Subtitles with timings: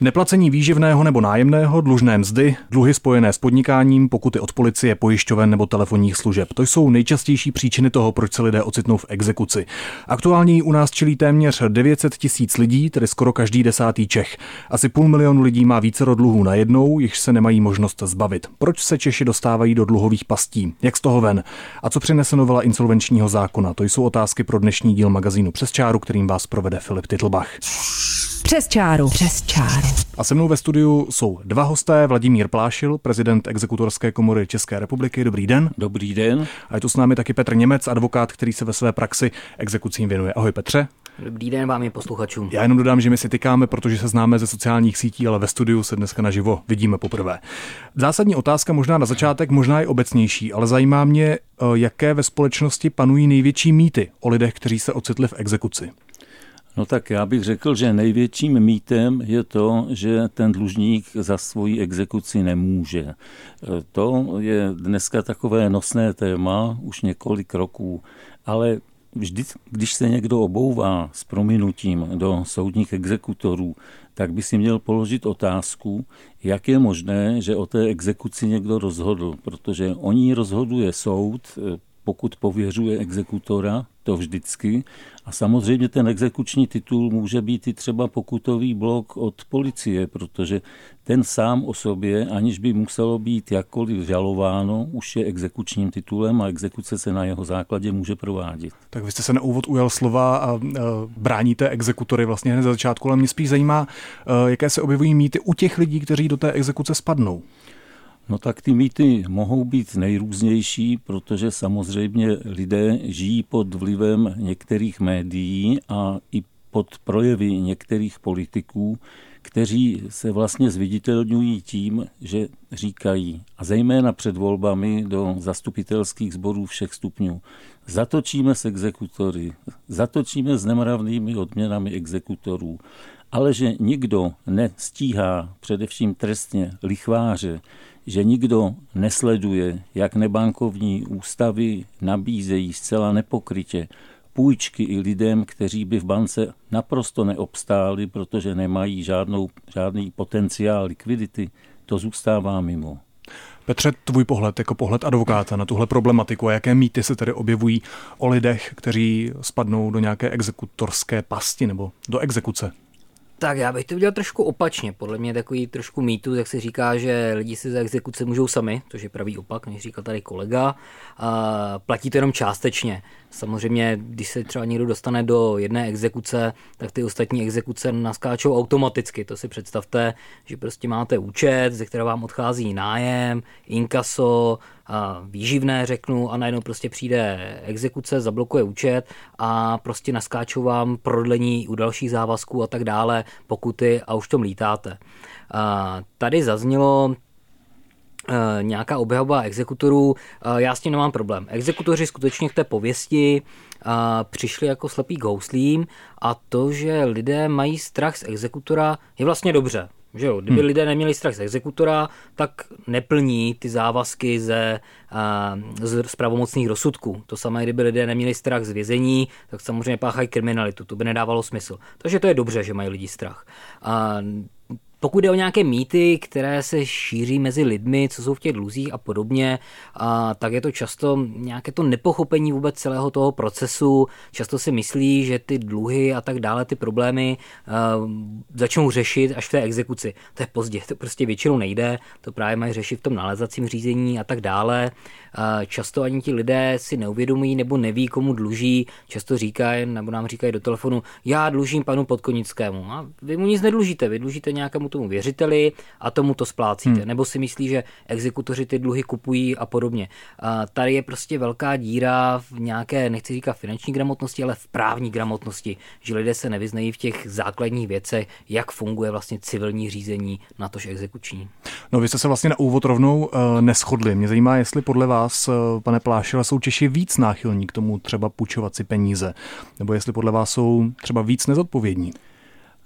[0.00, 5.66] Neplacení výživného nebo nájemného, dlužné mzdy, dluhy spojené s podnikáním, pokuty od policie, pojišťoven nebo
[5.66, 6.48] telefonních služeb.
[6.54, 9.66] To jsou nejčastější příčiny toho, proč se lidé ocitnou v exekuci.
[10.08, 14.36] Aktuálně u nás čelí téměř 900 tisíc lidí, tedy skoro každý desátý Čech.
[14.70, 18.46] Asi půl milionu lidí má více dluhů najednou, již se nemají možnost zbavit.
[18.58, 20.74] Proč se Češi dostávají do dluhových pastí?
[20.82, 21.44] Jak z toho ven?
[21.82, 23.74] A co přinese novela insolvenčního zákona?
[23.74, 27.48] To jsou otázky pro dnešní díl magazínu Přes čáru, kterým vás provede Filip Titlbach.
[28.44, 29.08] Přes čáru.
[29.08, 29.88] Přes čáru.
[30.18, 32.06] A se mnou ve studiu jsou dva hosté.
[32.06, 35.24] Vladimír Plášil, prezident Exekutorské komory České republiky.
[35.24, 35.70] Dobrý den.
[35.78, 36.46] Dobrý den.
[36.70, 40.08] A je tu s námi taky Petr Němec, advokát, který se ve své praxi exekucím
[40.08, 40.32] věnuje.
[40.32, 40.88] Ahoj Petře.
[41.18, 42.48] Dobrý den vám je posluchačům.
[42.52, 45.46] Já jenom dodám, že my si tykáme, protože se známe ze sociálních sítí, ale ve
[45.46, 47.38] studiu se dneska naživo vidíme poprvé.
[47.94, 51.38] Zásadní otázka možná na začátek, možná i obecnější, ale zajímá mě, eh,
[51.74, 55.90] jaké ve společnosti panují největší mýty o lidech, kteří se ocitli v exekuci.
[56.76, 61.80] No tak já bych řekl, že největším mýtem je to, že ten dlužník za svoji
[61.80, 63.14] exekuci nemůže.
[63.92, 68.02] To je dneska takové nosné téma už několik roků,
[68.46, 68.80] ale
[69.14, 73.76] vždy, když se někdo obouvá s prominutím do soudních exekutorů,
[74.14, 76.04] tak by si měl položit otázku,
[76.44, 81.58] jak je možné, že o té exekuci někdo rozhodl, protože o ní rozhoduje soud,
[82.04, 84.84] pokud pověřuje exekutora, to vždycky.
[85.24, 90.62] A samozřejmě ten exekuční titul může být i třeba pokutový blok od policie, protože
[91.04, 96.48] ten sám o sobě, aniž by muselo být jakkoliv žalováno, už je exekučním titulem a
[96.48, 98.72] exekuce se na jeho základě může provádět.
[98.90, 100.60] Tak vy jste se na úvod ujal slova a
[101.16, 103.88] bráníte exekutory vlastně hned za začátku, ale mě spíš zajímá,
[104.46, 107.42] jaké se objevují mýty u těch lidí, kteří do té exekuce spadnou.
[108.28, 115.78] No tak ty mýty mohou být nejrůznější, protože samozřejmě lidé žijí pod vlivem některých médií
[115.88, 118.98] a i pod projevy některých politiků,
[119.42, 126.94] kteří se vlastně zviditelňují tím, že říkají, a zejména před volbami do zastupitelských sborů všech
[126.94, 127.40] stupňů,
[127.86, 129.52] zatočíme s exekutory,
[129.88, 132.78] zatočíme s nemravnými odměnami exekutorů,
[133.34, 137.60] ale že nikdo nestíhá především trestně lichváře,
[138.06, 143.88] že nikdo nesleduje, jak nebankovní ústavy nabízejí zcela nepokrytě
[144.32, 151.50] půjčky i lidem, kteří by v bance naprosto neobstáli, protože nemají žádnou, žádný potenciál likvidity,
[151.86, 152.98] to zůstává mimo.
[153.66, 157.82] Petře, tvůj pohled jako pohled advokáta na tuhle problematiku a jaké mýty se tedy objevují
[158.18, 162.72] o lidech, kteří spadnou do nějaké exekutorské pasti nebo do exekuce?
[163.38, 164.92] Tak já bych to udělal trošku opačně.
[164.92, 168.82] Podle mě takový trošku mýtu, jak se říká, že lidi si za exekuce můžou sami,
[168.88, 170.74] což je pravý opak, než říkal tady kolega.
[171.16, 173.02] A platí to jenom částečně.
[173.30, 179.24] Samozřejmě, když se třeba někdo dostane do jedné exekuce, tak ty ostatní exekuce naskáčou automaticky.
[179.24, 180.14] To si představte,
[180.44, 184.58] že prostě máte účet, ze kterého vám odchází nájem, inkaso,
[185.24, 189.02] výživné řeknu a najednou prostě přijde exekuce, zablokuje účet
[189.38, 194.42] a prostě naskáčou vám prodlení u dalších závazků a tak dále, pokuty a už tom
[194.42, 194.98] lítáte.
[196.18, 197.14] Tady zaznělo
[198.28, 201.46] Eh, nějaká obhajoba exekutorů, eh, já s tím nemám problém.
[201.50, 203.90] Exekutoři skutečně k té pověsti eh,
[204.30, 205.86] přišli jako slepý k houslím
[206.22, 209.88] a to, že lidé mají strach z exekutora, je vlastně dobře.
[210.14, 210.40] Že jo?
[210.40, 210.66] Kdyby hmm.
[210.66, 212.50] lidé neměli strach z exekutora, tak
[212.86, 214.80] neplní ty závazky ze,
[215.82, 217.22] z, z pravomocných rozsudků.
[217.26, 220.84] To samé, kdyby lidé neměli strach z vězení, tak samozřejmě páchají kriminalitu.
[220.84, 221.78] To by nedávalo smysl.
[221.98, 223.46] Takže to je dobře, že mají lidi strach.
[223.82, 224.18] A
[225.04, 228.92] pokud jde o nějaké mýty, které se šíří mezi lidmi, co jsou v těch dluzích
[228.92, 229.58] a podobně,
[229.94, 234.06] a tak je to často nějaké to nepochopení vůbec celého toho procesu.
[234.32, 238.10] Často si myslí, že ty dluhy a tak dále, ty problémy uh,
[238.54, 240.14] začnou řešit až v té exekuci.
[240.34, 244.20] To je pozdě, to prostě většinou nejde, to právě mají řešit v tom nalezacím řízení
[244.20, 244.90] a tak dále.
[245.38, 248.86] Uh, často ani ti lidé si neuvědomují nebo neví, komu dluží.
[249.08, 252.92] Často říkají, nebo nám říkají do telefonu, já dlužím panu Podkonickému.
[252.92, 257.00] A vy mu nic nedlužíte, vy dlužíte nějakému tomu věřiteli a tomu to splácíte.
[257.00, 257.08] Hmm.
[257.08, 260.08] Nebo si myslí, že exekutoři ty dluhy kupují a podobně.
[260.38, 265.10] A tady je prostě velká díra v nějaké, nechci říkat finanční gramotnosti, ale v právní
[265.10, 270.68] gramotnosti, že lidé se nevyznají v těch základních věcech, jak funguje vlastně civilní řízení, na
[270.68, 271.48] tož exekuční.
[271.92, 274.14] No vy jste se vlastně na úvod rovnou uh, neschodli.
[274.14, 278.28] Mě zajímá, jestli podle vás, uh, pane Plášile, jsou Češi víc náchylní k tomu třeba
[278.28, 279.34] půjčovat si peníze,
[279.78, 282.12] nebo jestli podle vás jsou třeba víc nezodpovědní.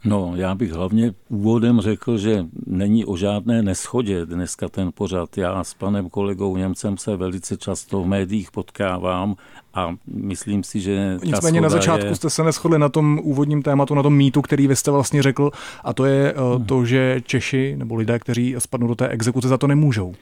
[0.04, 5.38] No, já bych hlavně úvodem řekl, že není o žádné neschodě dneska ten pořad.
[5.38, 9.34] Já s panem kolegou Němcem se velice často v médiích potkávám
[9.74, 12.14] a myslím si, že Nicméně na začátku je...
[12.14, 15.50] jste se neschodli na tom úvodním tématu, na tom mýtu, který vy jste vlastně řekl,
[15.84, 16.64] a to je hmm.
[16.64, 20.14] to, že Češi nebo lidé, kteří spadnou do té exekuce, za to nemůžou.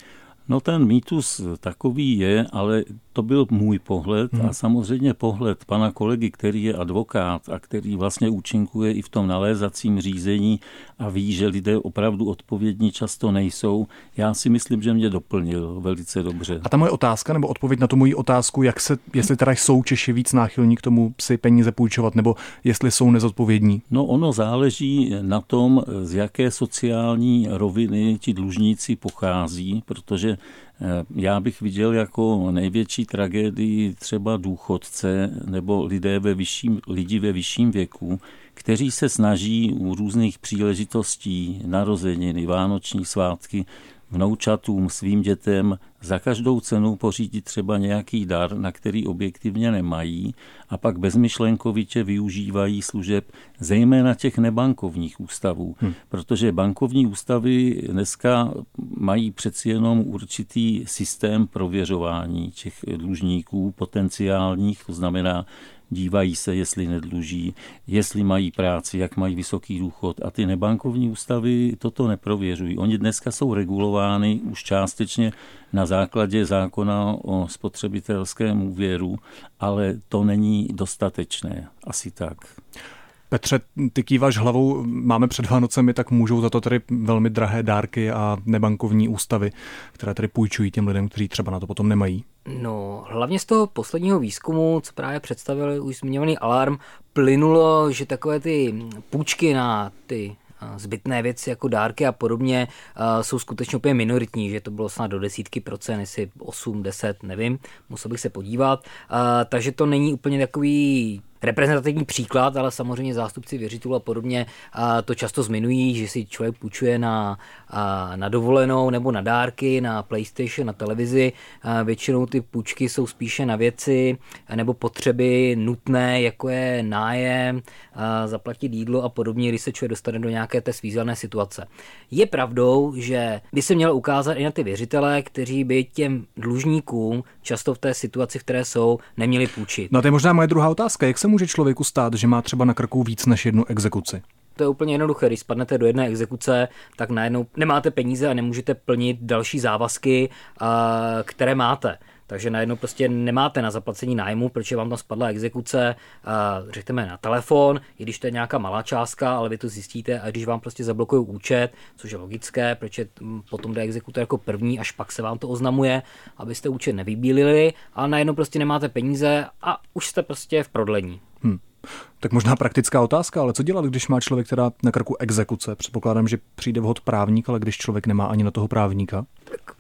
[0.48, 2.84] No ten mýtus takový je, ale
[3.16, 4.46] to byl můj pohled hmm.
[4.46, 9.26] a samozřejmě pohled pana kolegy, který je advokát a který vlastně účinkuje i v tom
[9.26, 10.60] nalézacím řízení
[10.98, 13.86] a ví, že lidé opravdu odpovědní často nejsou.
[14.16, 16.60] Já si myslím, že mě doplnil velice dobře.
[16.64, 19.82] A ta moje otázka, nebo odpověď na tu moji otázku, jak se, jestli teda jsou
[19.82, 22.34] Češi víc náchylní k tomu si peníze půjčovat, nebo
[22.64, 23.82] jestli jsou nezodpovědní?
[23.90, 30.38] No ono záleží na tom, z jaké sociální roviny ti dlužníci pochází, protože
[31.14, 37.70] já bych viděl jako největší tragédii třeba důchodce nebo lidé ve vyšším, lidi ve vyšším
[37.70, 38.20] věku,
[38.54, 43.66] kteří se snaží u různých příležitostí, narozeniny, vánoční svátky,
[44.10, 50.34] vnoučatům, svým dětem za každou cenu pořídit třeba nějaký dar, na který objektivně nemají
[50.68, 55.94] a pak bezmyšlenkovitě využívají služeb zejména těch nebankovních ústavů, hmm.
[56.08, 58.54] protože bankovní ústavy dneska
[58.96, 65.46] mají přeci jenom určitý systém prověřování těch dlužníků potenciálních, to znamená,
[65.90, 67.54] dívají se, jestli nedluží,
[67.86, 70.20] jestli mají práci, jak mají vysoký důchod.
[70.24, 72.78] A ty nebankovní ústavy toto neprověřují.
[72.78, 75.32] Oni dneska jsou regulovány už částečně
[75.72, 79.16] na základě zákona o spotřebitelském úvěru,
[79.60, 81.68] ale to není dostatečné.
[81.84, 82.36] Asi tak.
[83.28, 83.60] Petře,
[83.92, 88.36] ty kýváš hlavou, máme před Vánocemi, tak můžou za to tedy velmi drahé dárky a
[88.46, 89.50] nebankovní ústavy,
[89.92, 92.24] které tedy půjčují těm lidem, kteří třeba na to potom nemají.
[92.62, 96.76] No, hlavně z toho posledního výzkumu, co právě představil už zmiňovaný alarm,
[97.12, 98.74] plynulo, že takové ty
[99.10, 100.36] půjčky na ty
[100.76, 102.68] zbytné věci jako dárky a podobně
[103.20, 107.58] jsou skutečně úplně minoritní, že to bylo snad do desítky procent, jestli 8, 10, nevím,
[107.88, 108.84] musel bych se podívat.
[109.48, 114.46] Takže to není úplně takový reprezentativní příklad, ale samozřejmě zástupci věřitelů a podobně
[115.04, 117.38] to často zmiňují, že si člověk půjčuje na,
[118.16, 121.32] na dovolenou nebo na dárky, na PlayStation, na televizi.
[121.84, 124.18] Většinou ty půjčky jsou spíše na věci
[124.54, 127.62] nebo potřeby nutné, jako je nájem,
[128.26, 131.66] zaplatit jídlo a podobně, když se člověk dostane do nějaké té svízelné situace.
[132.10, 137.24] Je pravdou, že by se mělo ukázat i na ty věřitele, kteří by těm dlužníkům
[137.42, 139.92] často v té situaci, v které jsou, neměli půjčit.
[139.92, 141.06] No to je možná moje druhá otázka.
[141.06, 144.22] Jak se může člověku stát, že má třeba na krku víc než jednu exekuci?
[144.56, 145.26] To je úplně jednoduché.
[145.26, 150.30] Když spadnete do jedné exekuce, tak najednou nemáte peníze a nemůžete plnit další závazky,
[151.24, 151.98] které máte.
[152.26, 155.96] Takže najednou prostě nemáte na zaplacení nájmu, protože vám tam spadla exekuce,
[156.70, 160.30] řekněme na telefon, i když to je nějaká malá částka, ale vy to zjistíte a
[160.30, 163.08] když vám prostě zablokují účet, což je logické, protože
[163.50, 166.02] potom jde exekutor jako první, až pak se vám to oznamuje,
[166.36, 171.20] abyste účet nevybílili, a najednou prostě nemáte peníze a už jste prostě v prodlení.
[171.42, 171.58] Hmm.
[172.20, 175.74] Tak možná praktická otázka, ale co dělat, když má člověk teda na krku exekuce?
[175.74, 179.26] Předpokládám, že přijde vhod právník, ale když člověk nemá ani na toho právníka?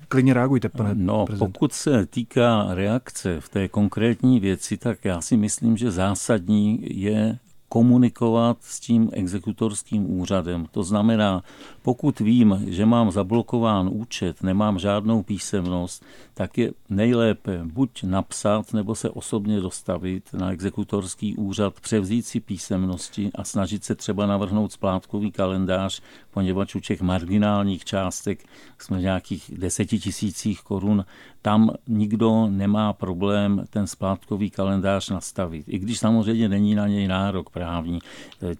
[0.08, 1.48] Klidně reagujte, pane No, prezident.
[1.52, 7.38] pokud se týká reakce v té konkrétní věci, tak já si myslím, že zásadní je
[7.68, 10.66] komunikovat s tím exekutorským úřadem.
[10.70, 11.42] To znamená,
[11.82, 16.04] pokud vím, že mám zablokován účet, nemám žádnou písemnost,
[16.34, 23.30] tak je nejlépe buď napsat nebo se osobně dostavit na exekutorský úřad, převzít si písemnosti
[23.34, 26.02] a snažit se třeba navrhnout splátkový kalendář,
[26.36, 28.44] poněvadž u těch marginálních částek
[28.78, 31.04] jsme v nějakých deseti tisících korun,
[31.42, 35.64] tam nikdo nemá problém ten splátkový kalendář nastavit.
[35.68, 37.98] I když samozřejmě není na něj nárok právní.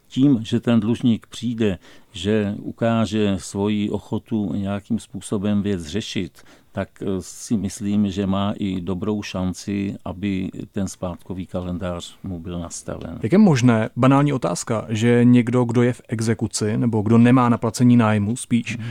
[0.08, 1.78] Tím, že ten dlužník přijde,
[2.12, 6.42] že ukáže svoji ochotu nějakým způsobem věc řešit,
[6.76, 12.60] tak eh, si myslím, že má i dobrou šanci, aby ten splátkový kalendář mu byl
[12.60, 13.18] nastaven.
[13.22, 17.58] Jak je možné, banální otázka, že někdo, kdo je v exekuci nebo kdo nemá na
[17.58, 18.86] placení nájmu spíš, hmm.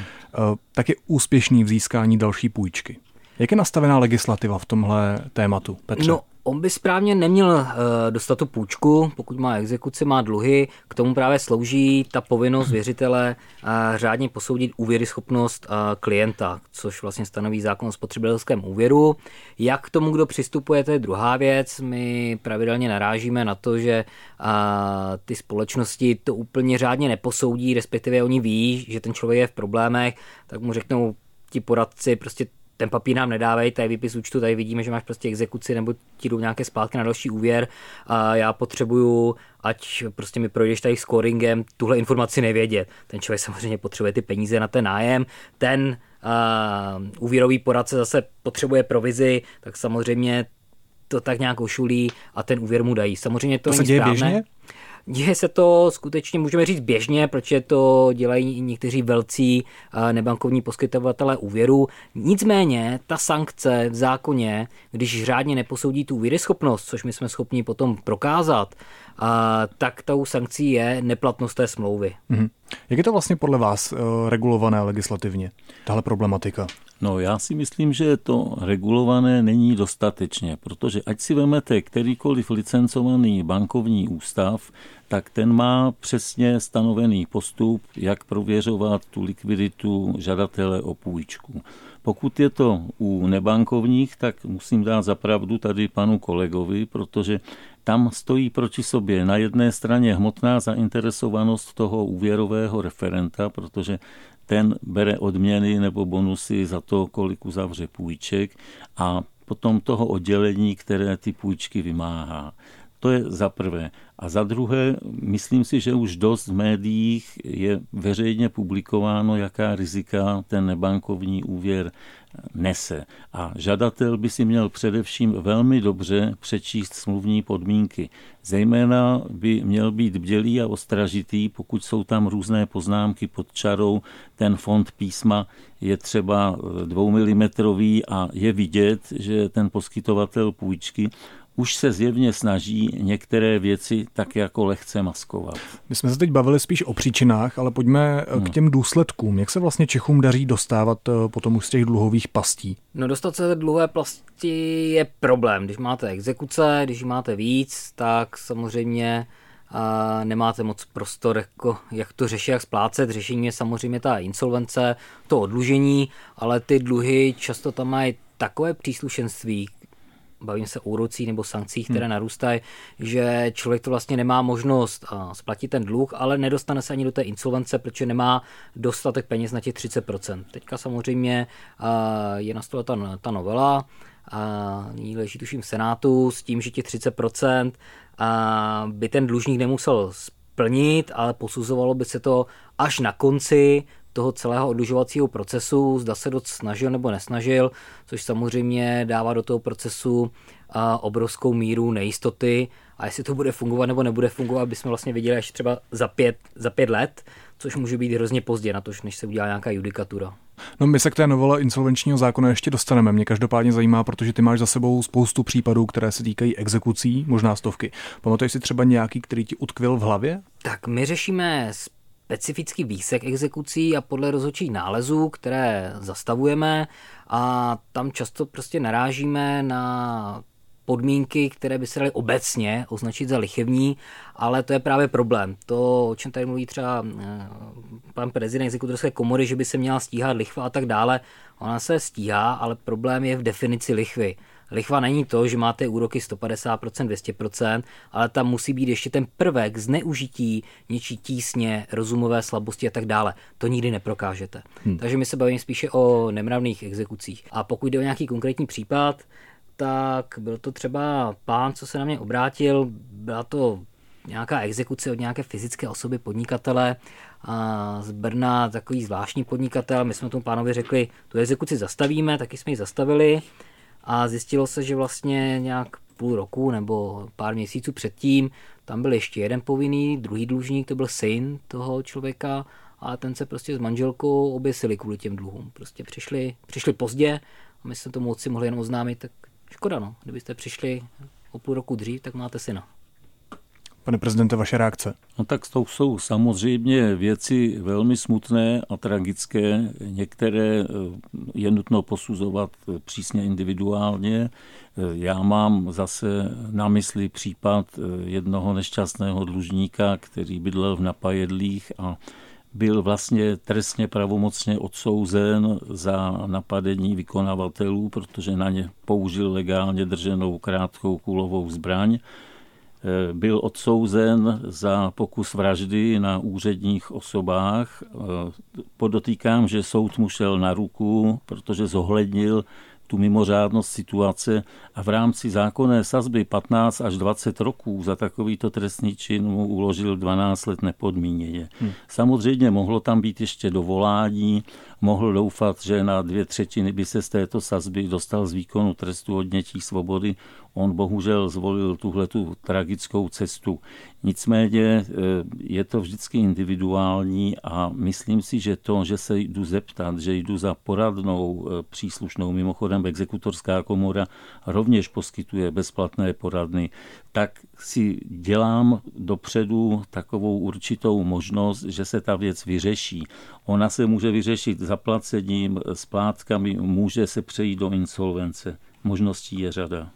[0.71, 2.97] tak je úspěšný v získání další půjčky?
[3.39, 6.09] Jak je nastavená legislativa v tomhle tématu, Petře?
[6.09, 7.65] No, On by správně neměl uh,
[8.09, 10.67] dostat tu půjčku, pokud má exekuci, má dluhy.
[10.87, 17.25] K tomu právě slouží ta povinnost věřitele uh, řádně posoudit úvěryschopnost uh, klienta, což vlastně
[17.25, 19.15] stanoví zákon o spotřebitelském úvěru.
[19.59, 21.79] Jak k tomu, kdo přistupuje, to je druhá věc.
[21.79, 24.05] My pravidelně narážíme na to, že
[25.25, 30.15] ty společnosti to úplně řádně neposoudí, respektive oni ví, že ten člověk je v problémech,
[30.47, 31.15] tak mu řeknou
[31.49, 35.29] ti poradci, prostě ten papír nám nedávej, tady výpis účtu, tady vidíme, že máš prostě
[35.29, 37.67] exekuci nebo ti jdou nějaké splátky na další úvěr
[38.07, 42.89] a já potřebuju, ať prostě mi projdeš tady scoringem, tuhle informaci nevědět.
[43.07, 45.25] Ten člověk samozřejmě potřebuje ty peníze na ten nájem,
[45.57, 50.45] ten uh, úvěrový poradce zase potřebuje provizi, tak samozřejmě
[51.07, 53.15] to tak nějak ošulí a ten úvěr mu dají.
[53.15, 54.19] Samozřejmě to, to se děje správné.
[54.19, 54.43] běžně?
[55.05, 59.65] Děje se to skutečně, můžeme říct běžně, protože to dělají někteří velcí
[60.11, 61.87] nebankovní poskytovatelé úvěru.
[62.15, 67.97] Nicméně ta sankce v zákoně, když řádně neposoudí tu úvěryschopnost, což my jsme schopni potom
[68.03, 68.75] prokázat,
[69.77, 72.15] tak tou sankcí je neplatnost té smlouvy.
[72.29, 72.49] Mhm.
[72.89, 75.51] Jak je to vlastně podle vás uh, regulované legislativně,
[75.85, 76.67] tahle problematika?
[77.01, 83.43] No já si myslím, že to regulované není dostatečně, protože ať si vemete kterýkoliv licencovaný
[83.43, 84.71] bankovní ústav,
[85.07, 91.61] tak ten má přesně stanovený postup, jak prověřovat tu likviditu žadatele o půjčku.
[92.01, 97.39] Pokud je to u nebankovních, tak musím dát zapravdu tady panu kolegovi, protože
[97.85, 103.99] tam stojí proti sobě na jedné straně hmotná zainteresovanost toho úvěrového referenta, protože
[104.45, 108.57] ten bere odměny nebo bonusy za to, kolik uzavře půjček
[108.97, 112.53] a potom toho oddělení, které ty půjčky vymáhá.
[113.05, 113.91] To je za prvé.
[114.19, 120.43] A za druhé, myslím si, že už dost v médiích je veřejně publikováno, jaká rizika
[120.47, 121.91] ten nebankovní úvěr
[122.55, 123.05] nese.
[123.33, 128.09] A žadatel by si měl především velmi dobře přečíst smluvní podmínky.
[128.43, 134.01] Zejména by měl být bdělý a ostražitý, pokud jsou tam různé poznámky pod čarou.
[134.35, 135.47] Ten fond písma
[135.81, 141.09] je třeba dvoumilimetrový a je vidět, že ten poskytovatel půjčky
[141.55, 145.55] už se zjevně snaží některé věci tak jako lehce maskovat.
[145.89, 148.43] My jsme se teď bavili spíš o příčinách, ale pojďme hmm.
[148.43, 149.39] k těm důsledkům.
[149.39, 152.77] Jak se vlastně Čechům daří dostávat eh, potom už z těch dluhových pastí?
[152.93, 155.65] No dostat se do dluhové pasti je problém.
[155.65, 159.27] Když máte exekuce, když máte víc, tak samozřejmě
[159.69, 163.09] a nemáte moc prostor, jako, jak to řešit, jak splácet.
[163.09, 164.95] Řešení je samozřejmě ta insolvence,
[165.27, 169.69] to odlužení, ale ty dluhy často tam mají takové příslušenství,
[170.45, 172.11] bavím se o úrocích nebo sankcích, které hmm.
[172.11, 172.61] narůstají,
[172.99, 177.21] že člověk to vlastně nemá možnost splatit ten dluh, ale nedostane se ani do té
[177.21, 178.43] insolvence, protože nemá
[178.75, 180.43] dostatek peněz na těch 30%.
[180.51, 181.47] Teďka samozřejmě
[182.35, 183.85] je na stole ta, ta novela,
[184.31, 187.71] a ní leží tuším v Senátu s tím, že těch 30%
[188.87, 192.45] by ten dlužník nemusel splnit, ale posuzovalo by se to
[192.77, 193.83] až na konci
[194.15, 197.71] toho celého odlužovacího procesu, zda se dost snažil nebo nesnažil,
[198.05, 200.31] což samozřejmě dává do toho procesu
[201.01, 202.67] obrovskou míru nejistoty
[202.97, 206.37] a jestli to bude fungovat nebo nebude fungovat, bychom vlastně viděli až třeba za pět,
[206.55, 207.23] za pět let,
[207.57, 210.33] což může být hrozně pozdě na to, než se udělá nějaká judikatura.
[210.79, 213.11] No my se k té novele insolvenčního zákona ještě dostaneme.
[213.11, 217.55] Mě každopádně zajímá, protože ty máš za sebou spoustu případů, které se týkají exekucí, možná
[217.55, 217.91] stovky.
[218.21, 220.41] Pamatuješ si třeba nějaký, který ti utkvil v hlavě?
[220.61, 221.71] Tak my řešíme
[222.25, 226.87] specifický výsek exekucí a podle rozhodčích nálezů, které zastavujeme
[227.27, 230.43] a tam často prostě narážíme na
[230.85, 233.97] podmínky, které by se daly obecně označit za lichevní,
[234.35, 235.55] ale to je právě problém.
[235.65, 237.49] To, o čem tady mluví třeba eh,
[238.13, 241.19] pan prezident exekutorské komory, že by se měla stíhat lichva a tak dále,
[241.59, 244.35] ona se stíhá, ale problém je v definici lichvy.
[244.71, 249.77] Lichva není to, že máte úroky 150%, 200%, ale tam musí být ještě ten prvek
[249.77, 253.33] zneužití něčí tísně, rozumové slabosti a tak dále.
[253.57, 254.61] To nikdy neprokážete.
[254.85, 254.97] Hmm.
[254.97, 257.43] Takže my se bavíme spíše o nemravných exekucích.
[257.51, 259.23] A pokud jde o nějaký konkrétní případ,
[259.75, 263.79] tak byl to třeba pán, co se na mě obrátil, byla to
[264.27, 266.95] nějaká exekuce od nějaké fyzické osoby, podnikatele
[267.41, 270.05] a z Brna, takový zvláštní podnikatel.
[270.05, 273.41] My jsme tomu pánovi řekli, tu exekuci zastavíme, taky jsme ji zastavili
[274.05, 278.51] a zjistilo se, že vlastně nějak půl roku nebo pár měsíců předtím
[278.85, 282.65] tam byl ještě jeden povinný, druhý dlužník, to byl syn toho člověka
[282.99, 285.71] a ten se prostě s manželkou oběsili kvůli těm dluhům.
[285.73, 287.39] Prostě přišli, přišli pozdě
[287.83, 289.31] a my jsme to moci mohli jen oznámit, tak
[289.71, 291.03] škoda no, kdybyste přišli
[291.51, 292.87] o půl roku dřív, tak máte syna.
[294.05, 295.15] Pane prezidente, vaše reakce?
[295.37, 299.93] No tak to jsou samozřejmě věci velmi smutné a tragické.
[300.01, 300.85] Některé eh,
[301.53, 304.49] je nutno posuzovat eh, přísně individuálně.
[304.97, 312.17] Eh, já mám zase na mysli případ jednoho nešťastného dlužníka, který bydlel v Napajedlích a
[312.73, 321.17] byl vlastně trestně pravomocně odsouzen za napadení vykonavatelů, protože na ně použil legálně drženou krátkou
[321.17, 322.19] kulovou zbraň
[323.33, 328.03] byl odsouzen za pokus vraždy na úředních osobách.
[328.97, 332.65] Podotýkám, že soud mu šel na ruku, protože zohlednil
[333.07, 334.63] tu mimořádnost situace
[334.95, 340.17] a v rámci zákonné sazby 15 až 20 roků za takovýto trestný čin mu uložil
[340.17, 341.69] 12 let nepodmíněně.
[341.79, 341.91] Hmm.
[342.07, 344.63] Samozřejmě mohlo tam být ještě dovolání,
[345.05, 349.37] mohl doufat, že na dvě třetiny by se z této sazby dostal z výkonu trestu
[349.37, 350.35] odnětí svobody.
[350.73, 353.79] On bohužel zvolil tuhle tu tragickou cestu.
[354.23, 355.05] Nicméně eh,
[355.59, 360.57] je to vždycky individuální a myslím si, že to, že se jdu zeptat, že jdu
[360.57, 364.25] za poradnou eh, příslušnou, mimochodem exekutorská komora
[364.65, 366.89] rovněž poskytuje bezplatné poradny,
[367.35, 373.23] tak si dělám dopředu takovou určitou možnost, že se ta věc vyřeší.
[373.65, 378.77] Ona se může vyřešit zaplacením, splátkami, může se přejít do insolvence.
[379.03, 380.09] Možností je řada.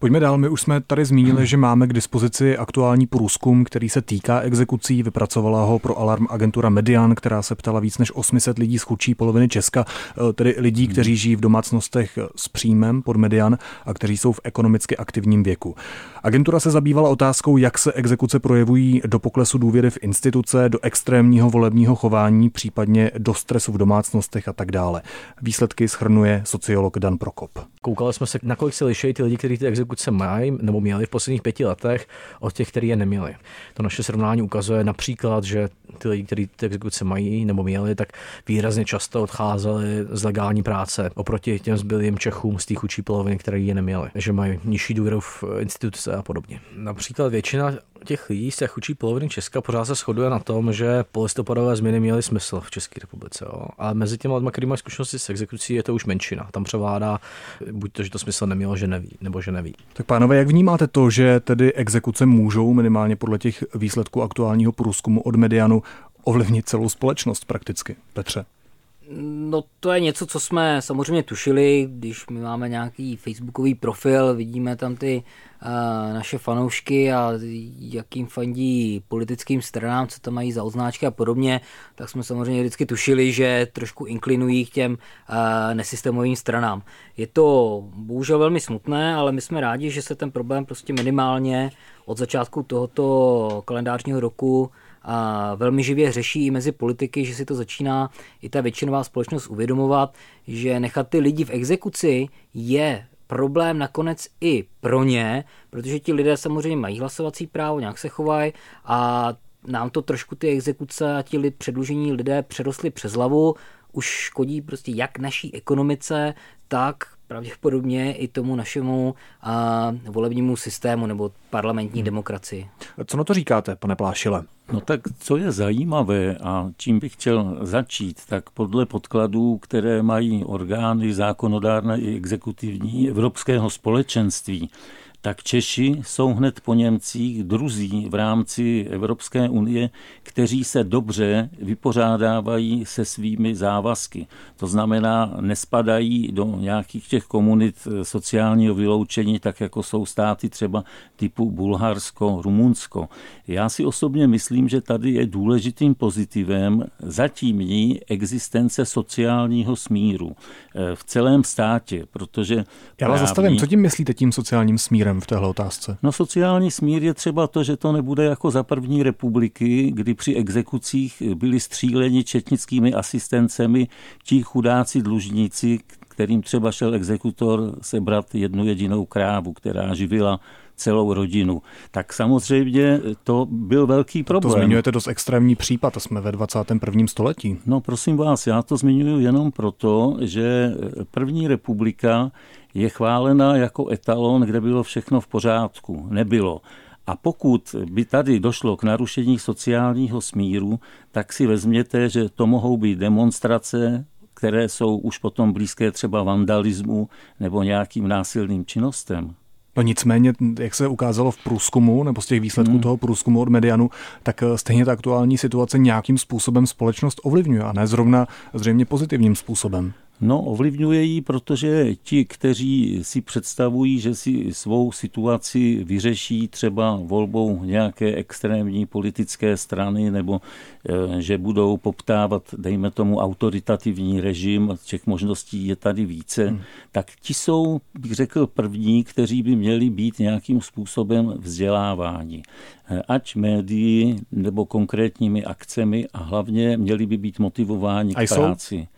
[0.00, 0.38] Pojďme dál.
[0.38, 5.02] My už jsme tady zmínili, že máme k dispozici aktuální průzkum, který se týká exekucí.
[5.02, 9.14] Vypracovala ho pro Alarm agentura Median, která se ptala víc než 800 lidí z chudší
[9.14, 14.16] poloviny Česka, eh, tedy lidí, kteří žijí v domácnostech s příjmem pod Median a kteří
[14.16, 15.74] jsou v ekonomicky aktivním věku.
[16.22, 21.50] Agentura se zabývala otázkou, jak se exekuce projevují do poklesu důvěry v instituce, do extrémního
[21.50, 25.02] volebního chování, případně do stresu v domácnostech a tak dále.
[25.42, 27.50] Výsledky schrnuje sociolog Dan Prokop.
[27.80, 31.10] Koukali jsme se, nakolik se liší ty lidi, kteří ty exekuce mají nebo měli v
[31.10, 32.08] posledních pěti letech,
[32.40, 33.36] od těch, kteří je neměli.
[33.74, 35.68] To naše srovnání ukazuje například, že
[35.98, 38.08] ty lidi, kteří ty exekuce mají nebo měli, tak
[38.48, 43.58] výrazně často odcházeli z legální práce oproti těm zbylým Čechům z té chudší poloviny, které
[43.58, 46.60] je neměli, že mají nižší důvěru v instituce a podobně.
[46.76, 47.72] Například většina
[48.04, 52.00] těch lidí z té chudší poloviny Česka pořád se shoduje na tom, že polistopadové změny
[52.00, 53.44] měly smysl v České republice.
[53.44, 53.66] Jo.
[53.78, 56.48] Ale mezi těmi lidmi, kteří mají zkušenosti s exekucí, je to už menšina.
[56.50, 57.20] Tam převládá
[57.72, 59.74] buď to, že to smysl nemělo, že neví, nebo že neví.
[59.92, 65.20] Tak pánové, jak vnímáte to, že tedy exekuce můžou minimálně podle těch výsledků aktuálního průzkumu
[65.20, 65.82] od Medianu
[66.28, 67.96] ovlivnit celou společnost prakticky?
[68.12, 68.44] Petře.
[69.10, 74.76] No to je něco, co jsme samozřejmě tušili, když my máme nějaký facebookový profil, vidíme
[74.76, 75.22] tam ty
[75.62, 77.32] uh, naše fanoušky a
[77.78, 81.60] jakým fandí politickým stranám, co tam mají za označky a podobně,
[81.94, 85.36] tak jsme samozřejmě vždycky tušili, že trošku inklinují k těm uh,
[85.74, 86.82] nesystémovým stranám.
[87.16, 91.70] Je to bohužel velmi smutné, ale my jsme rádi, že se ten problém prostě minimálně
[92.06, 94.70] od začátku tohoto kalendářního roku
[95.02, 98.10] a velmi živě řeší i mezi politiky, že si to začíná
[98.42, 100.14] i ta většinová společnost uvědomovat,
[100.46, 106.36] že nechat ty lidi v exekuci je problém nakonec i pro ně, protože ti lidé
[106.36, 108.52] samozřejmě mají hlasovací právo, nějak se chovají
[108.84, 109.32] a
[109.66, 113.54] nám to trošku ty exekuce a ti lid, předlužení lidé přerostly přes hlavu,
[113.92, 116.34] už škodí prostě jak naší ekonomice,
[116.68, 122.04] tak pravděpodobně i tomu našemu a, volebnímu systému nebo parlamentní hmm.
[122.04, 122.68] demokracii.
[123.06, 124.44] Co na to říkáte, pane Plášile?
[124.72, 130.44] No tak co je zajímavé a čím bych chtěl začít, tak podle podkladů, které mají
[130.44, 134.70] orgány zákonodárné i exekutivní Evropského společenství,
[135.20, 139.90] tak Češi jsou hned po Němcích druzí v rámci Evropské unie,
[140.22, 144.26] kteří se dobře vypořádávají se svými závazky.
[144.56, 150.84] To znamená, nespadají do nějakých těch komunit sociálního vyloučení, tak jako jsou státy třeba
[151.16, 153.08] typu Bulharsko, Rumunsko.
[153.46, 160.36] Já si osobně myslím, že tady je důležitým pozitivem zatímní existence sociálního smíru
[160.74, 162.64] eh, v celém státě, protože...
[163.00, 165.07] Já vás zastavím, co tím myslíte tím sociálním smírem?
[165.14, 165.98] V téhle otázce?
[166.02, 170.34] No sociální smír je třeba to, že to nebude jako za první republiky, kdy při
[170.34, 173.88] exekucích byli stříleni četnickými asistencemi
[174.24, 180.40] ti chudáci dlužníci, kterým třeba šel exekutor sebrat jednu jedinou krávu, která živila
[180.78, 181.62] celou rodinu.
[181.90, 184.52] Tak samozřejmě to byl velký problém.
[184.52, 187.06] To zmiňujete dost extrémní případ, a jsme ve 21.
[187.06, 187.58] století.
[187.66, 190.72] No prosím vás, já to zmiňuji jenom proto, že
[191.10, 192.32] první republika
[192.74, 196.06] je chválena jako etalon, kde bylo všechno v pořádku.
[196.10, 196.60] Nebylo.
[197.06, 200.80] A pokud by tady došlo k narušení sociálního smíru,
[201.12, 207.08] tak si vezměte, že to mohou být demonstrace, které jsou už potom blízké třeba vandalismu
[207.40, 209.34] nebo nějakým násilným činnostem.
[209.78, 212.80] No nicméně, jak se ukázalo v průzkumu, nebo z těch výsledků hmm.
[212.80, 213.90] toho průzkumu od Medianu,
[214.22, 219.36] tak eh, stejně ta aktuální situace nějakým způsobem společnost ovlivňuje a ne zrovna zřejmě pozitivním
[219.36, 219.92] způsobem.
[220.20, 227.64] No, ovlivňuje ji, protože ti, kteří si představují, že si svou situaci vyřeší třeba volbou
[227.64, 230.40] nějaké extrémní politické strany nebo
[230.88, 236.60] e, že budou poptávat, dejme tomu, autoritativní režim, těch možností je tady více, hmm.
[236.92, 242.42] tak ti jsou, bych řekl, první, kteří by měli být nějakým způsobem vzděláváni.
[242.90, 248.76] E, ať médií nebo konkrétními akcemi a hlavně měli by být motivováni k práci.
[248.76, 248.97] Jsou?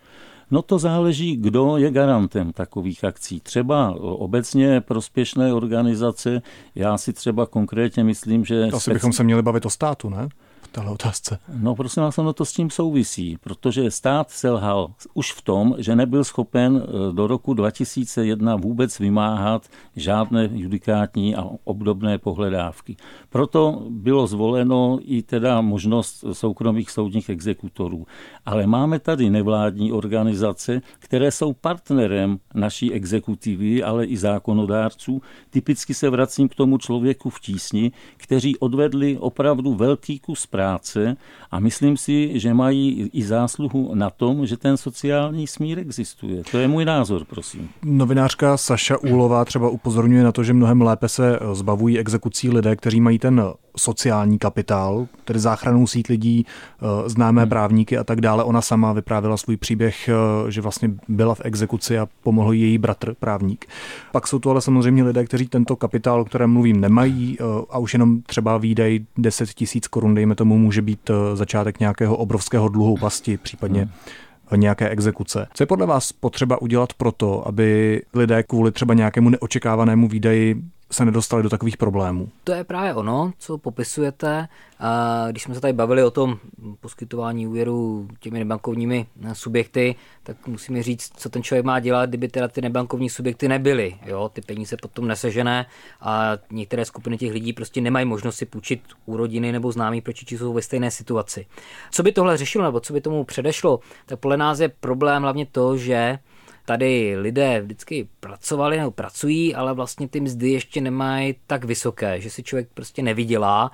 [0.51, 3.41] No to záleží, kdo je garantem takových akcí.
[3.41, 6.43] Třeba obecně prospěšné organizace,
[6.75, 8.65] já si třeba konkrétně myslím, že...
[8.65, 8.93] Asi speci...
[8.93, 10.29] bychom se měli bavit o státu, ne?
[10.73, 11.39] Téhle otázce?
[11.49, 15.97] No prosím vás, ono to s tím souvisí, protože stát selhal už v tom, že
[15.97, 22.97] nebyl schopen eh, do roku 2001 vůbec vymáhat žádné judikátní a obdobné pohledávky.
[23.29, 28.07] Proto bylo zvoleno i teda možnost soukromých soudních exekutorů.
[28.47, 35.23] Ale máme tady nevládní organizace, které jsou partnerem naší exekutivy, ale i zákonodárců.
[35.51, 41.17] Typicky se vracím k tomu člověku v tísni, kteří odvedli opravdu velký kus práce práce
[41.51, 46.43] a myslím si, že mají i zásluhu na tom, že ten sociální smír existuje.
[46.51, 47.69] To je můj názor, prosím.
[47.85, 53.01] Novinářka Saša Úlová třeba upozorňuje na to, že mnohem lépe se zbavují exekucí lidé, kteří
[53.01, 53.43] mají ten
[53.77, 57.49] sociální kapitál, tedy záchranou sít lidí, eh, známé hmm.
[57.49, 58.45] právníky a tak dále.
[58.45, 63.15] Ona sama vyprávěla svůj příběh, eh, že vlastně byla v exekuci a pomohl její bratr,
[63.15, 63.67] právník.
[64.13, 67.79] Pak jsou to ale samozřejmě lidé, kteří tento kapitál, o kterém mluvím, nemají eh, a
[67.79, 72.97] už jenom třeba výdej 10 tisíc korun, dejme tomu, může být začátek nějakého obrovského dluhu
[72.97, 73.91] pasti, případně hmm
[74.57, 75.47] nějaké exekuce.
[75.55, 80.63] Co je podle vás potřeba udělat pro to, aby lidé kvůli třeba nějakému neočekávanému výdaji
[80.93, 82.29] se nedostali do takových problémů.
[82.45, 84.49] To je právě ono, co popisujete.
[85.31, 86.39] Když jsme se tady bavili o tom
[86.81, 92.49] poskytování úvěru těmi nebankovními subjekty, tak musíme říct, co ten člověk má dělat, kdyby teda
[92.49, 93.97] ty nebankovní subjekty nebyly.
[94.07, 94.31] Jo?
[94.33, 95.67] Ty peníze potom nesežené
[96.01, 100.33] a některé skupiny těch lidí prostě nemají možnost si půjčit u rodiny nebo známí, proč
[100.33, 101.47] jsou ve stejné situaci.
[101.91, 105.47] Co by tohle řešilo nebo co by tomu předešlo, tak podle nás je problém hlavně
[105.47, 106.19] to, že
[106.65, 112.31] tady lidé vždycky pracovali nebo pracují, ale vlastně ty mzdy ještě nemají tak vysoké, že
[112.31, 113.71] si člověk prostě nevydělá,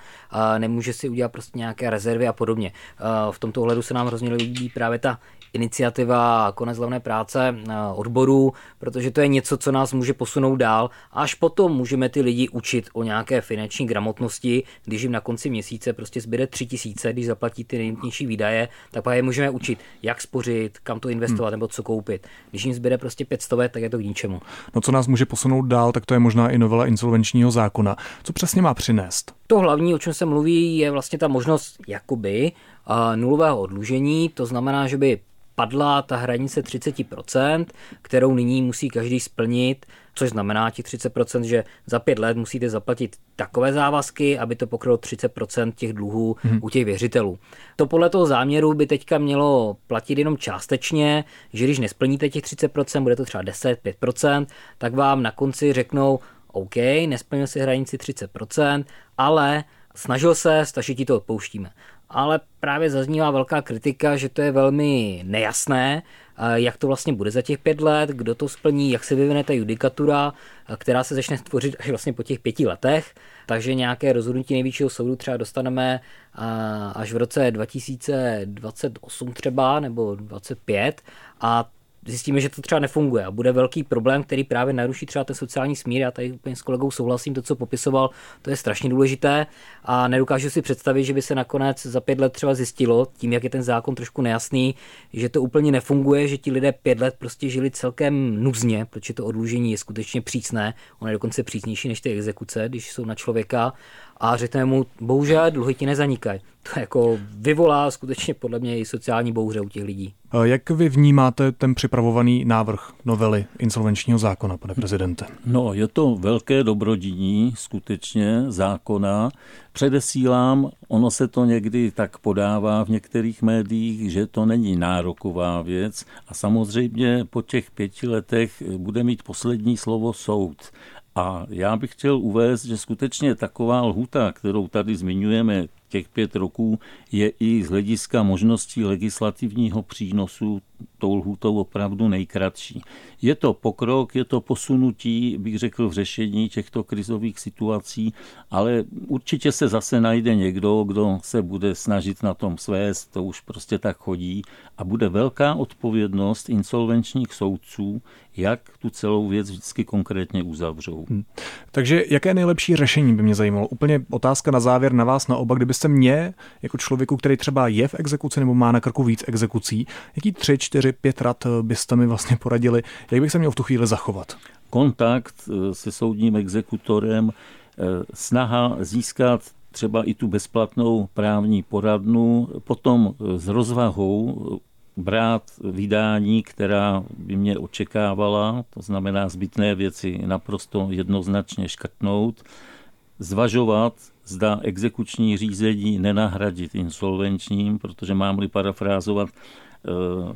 [0.59, 2.73] nemůže si udělat prostě nějaké rezervy a podobně.
[3.31, 5.19] V tomto ohledu se nám hrozně líbí právě ta
[5.57, 10.91] iniciativa Konec hlavné práce eh, odborů, protože to je něco, co nás může posunout dál.
[11.13, 15.93] Až potom můžeme ty lidi učit o nějaké finanční gramotnosti, když jim na konci měsíce
[15.93, 20.21] prostě zbyde tři tisíce, když zaplatí ty nejnutnější výdaje, tak pak je můžeme učit, jak
[20.21, 21.53] spořit, kam to investovat hmm.
[21.53, 22.27] nebo co koupit.
[22.51, 24.41] Když jim zbyde prostě 500, tak je to k ničemu.
[24.75, 27.97] No co nás může posunout dál, tak to je možná i novela insolvenčního zákona.
[28.23, 29.35] Co přesně má přinést?
[29.47, 32.53] To hlavní, o čem se mluví, je vlastně ta možnost jakoby
[32.91, 35.21] uh, nulového odlužení, to znamená, že by
[35.57, 37.67] padla ta hranice 30%,
[38.03, 43.17] kterou nyní musí každý splnit, což znamená těch 30%, že za pět let musíte zaplatit
[43.37, 46.59] takové závazky, aby to pokrylo 30% těch dluhů hmm.
[46.63, 47.39] u těch věřitelů.
[47.77, 53.03] To podle toho záměru by teďka mělo platit jenom částečně, že když nesplníte těch 30%,
[53.03, 54.47] bude to třeba 10, 5%,
[54.79, 56.19] tak vám na konci řeknou,
[56.53, 58.85] OK, nesplnil si hranici 30%,
[59.19, 59.65] ale
[59.95, 61.71] snažil se, stačí ti to odpouštíme
[62.11, 66.03] ale právě zaznívá velká kritika, že to je velmi nejasné,
[66.55, 69.53] jak to vlastně bude za těch pět let, kdo to splní, jak se vyvine ta
[69.53, 70.33] judikatura,
[70.79, 73.15] která se začne tvořit až vlastně po těch pěti letech.
[73.47, 76.01] Takže nějaké rozhodnutí nejvyššího soudu třeba dostaneme
[76.95, 81.03] až v roce 2028 třeba nebo 25
[81.41, 81.69] a
[82.07, 85.77] zjistíme, že to třeba nefunguje a bude velký problém, který právě naruší třeba ten sociální
[85.77, 86.01] smír.
[86.01, 88.11] Já tady úplně s kolegou souhlasím, to, co popisoval,
[88.43, 89.47] to je strašně důležité
[89.85, 93.45] a nedokážu si představit, že by se nakonec za pět let třeba zjistilo, tím, jak
[93.45, 94.75] je ten zákon trošku nejasný,
[95.13, 99.25] že to úplně nefunguje, že ti lidé pět let prostě žili celkem nuzně, protože to
[99.25, 103.73] odlužení je skutečně přísné, ono je dokonce přísnější než ty exekuce, když jsou na člověka
[104.17, 106.41] a řekneme mu, bohužel dluhy ti nezanikají.
[106.75, 110.15] To jako vyvolá skutečně podle mě i sociální bouře u těch lidí.
[110.43, 115.27] Jak vy vnímáte ten připravovaný návrh novely insolvenčního zákona, pane prezidente?
[115.47, 119.31] No, je to velké dobrodiní skutečně zákona.
[119.73, 126.05] Předesílám, ono se to někdy tak podává v některých médiích, že to není nároková věc
[126.29, 130.57] a samozřejmě po těch pěti letech bude mít poslední slovo soud.
[131.17, 136.79] A já bych chtěl uvést, že skutečně taková lhuta, kterou tady zmiňujeme, těch pět roků,
[137.13, 140.63] je i z hlediska možností legislativního přínosu
[140.99, 142.83] tou lhůtou opravdu nejkratší.
[143.23, 148.15] Je to pokrok, je to posunutí, bych řekl, v řešení těchto krizových situací,
[148.51, 153.41] ale určitě se zase najde někdo, kdo se bude snažit na tom svést, to už
[153.41, 154.43] prostě tak chodí
[154.79, 158.03] a bude velká odpovědnost insolvenčních soudců,
[158.39, 161.07] jak tu celou věc vždycky konkrétně uzavřou.
[161.09, 161.25] Hmm.
[161.71, 163.69] Takže jaké nejlepší řešení by mě zajímalo?
[163.69, 165.55] Úplně otázka na závěr na vás na oba.
[165.55, 169.87] Kdybyste mě, jako člověku, který třeba je v exekuci nebo má na krku víc exekucí,
[170.17, 173.63] jaký tři, čtyři, pět rad byste mi vlastně poradili, jak bych se měl v tu
[173.63, 174.37] chvíli zachovat?
[174.71, 177.83] Kontakt eh, se soudním exekutorem, eh,
[178.15, 184.61] snaha získat třeba i tu bezplatnou právní poradnu, potom eh, s rozvahou
[184.97, 192.43] brát vydání, která by mě očekávala, to znamená zbytné věci naprosto jednoznačně škrtnout,
[193.19, 199.29] zvažovat, zda exekuční řízení nenahradit insolvenčním, protože mám-li parafrázovat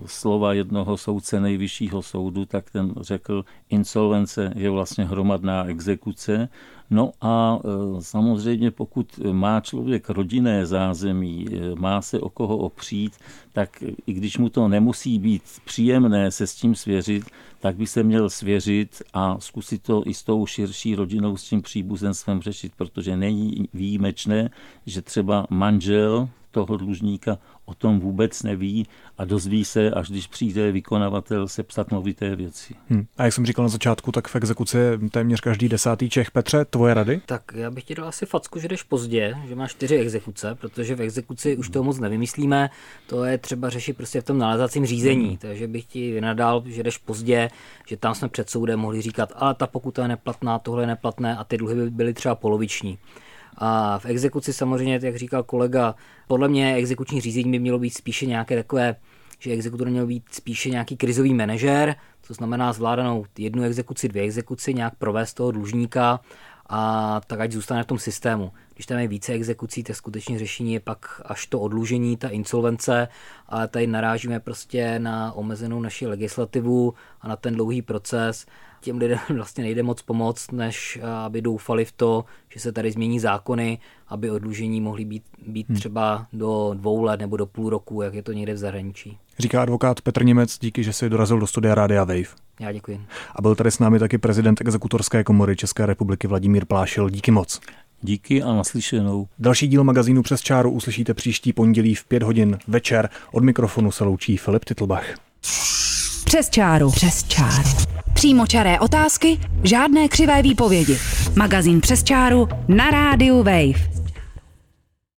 [0.06, 6.48] slova jednoho soudce nejvyššího soudu, tak ten řekl, insolvence je vlastně hromadná exekuce.
[6.90, 13.12] No a e, samozřejmě pokud má člověk rodinné zázemí, e, má se o koho opřít,
[13.52, 17.24] tak i když mu to nemusí být příjemné se s tím svěřit,
[17.60, 21.62] tak by se měl svěřit a zkusit to i s tou širší rodinou, s tím
[21.62, 24.50] příbuzenstvem řešit, protože není výjimečné,
[24.86, 28.86] že třeba manžel toho dlužníka o tom vůbec neví
[29.18, 32.74] a dozví se, až když přijde vykonavatel sepsat movité věci.
[32.88, 33.06] Hmm.
[33.18, 36.30] A jak jsem říkal na začátku, tak v exekuci je téměř každý desátý Čech.
[36.30, 37.20] Petře, tvoje rady?
[37.26, 40.94] Tak já bych ti dal asi facku, že jdeš pozdě, že máš čtyři exekuce, protože
[40.94, 42.70] v exekuci už to moc nevymyslíme.
[43.06, 45.28] To je třeba řešit prostě v tom nalezacím řízení.
[45.28, 45.36] Hmm.
[45.36, 47.50] Takže bych ti vynadal, že jdeš pozdě,
[47.86, 51.36] že tam jsme před soudem mohli říkat, a ta pokuta je neplatná, tohle je neplatné
[51.36, 52.98] a ty dluhy by byly třeba poloviční.
[53.60, 55.94] A v exekuci samozřejmě, jak říkal kolega,
[56.28, 58.96] podle mě exekuční řízení by mělo být spíše nějaké takové,
[59.38, 61.96] že exekutor měl být spíše nějaký krizový manažer,
[62.26, 66.20] to znamená zvládanou jednu exekuci, dvě exekuci, nějak provést toho dlužníka
[66.68, 68.52] a tak ať zůstane v tom systému.
[68.74, 73.08] Když tam je více exekucí, tak skutečně řešení je pak až to odlužení, ta insolvence,
[73.48, 78.46] ale tady narážíme prostě na omezenou naši legislativu a na ten dlouhý proces
[78.80, 82.92] těm lidem vlastně nejde moc pomoct, než eh, aby doufali v to, že se tady
[82.92, 85.76] změní zákony, aby odlužení mohly být, být hmm.
[85.76, 89.18] třeba do dvou let nebo do půl roku, jak je to někde v zahraničí.
[89.38, 92.34] Říká advokát Petr Němec, díky, že si dorazil do studia Rádia Wave.
[92.60, 93.00] Já děkuji.
[93.36, 97.10] A byl tady s námi taky prezident exekutorské komory České republiky Vladimír Plášil.
[97.10, 97.60] Díky moc.
[98.02, 99.28] Díky a naslyšenou.
[99.38, 103.08] Další díl magazínu Přes čáru uslyšíte příští pondělí v pět hodin večer.
[103.32, 105.14] Od mikrofonu se loučí Filip Titlbach.
[106.24, 106.90] Přes čáru.
[106.90, 107.99] Přes čáru.
[108.20, 110.98] Přímočaré otázky, žádné křivé výpovědi.
[111.36, 113.99] Magazín Přes čáru na rádiu Wave.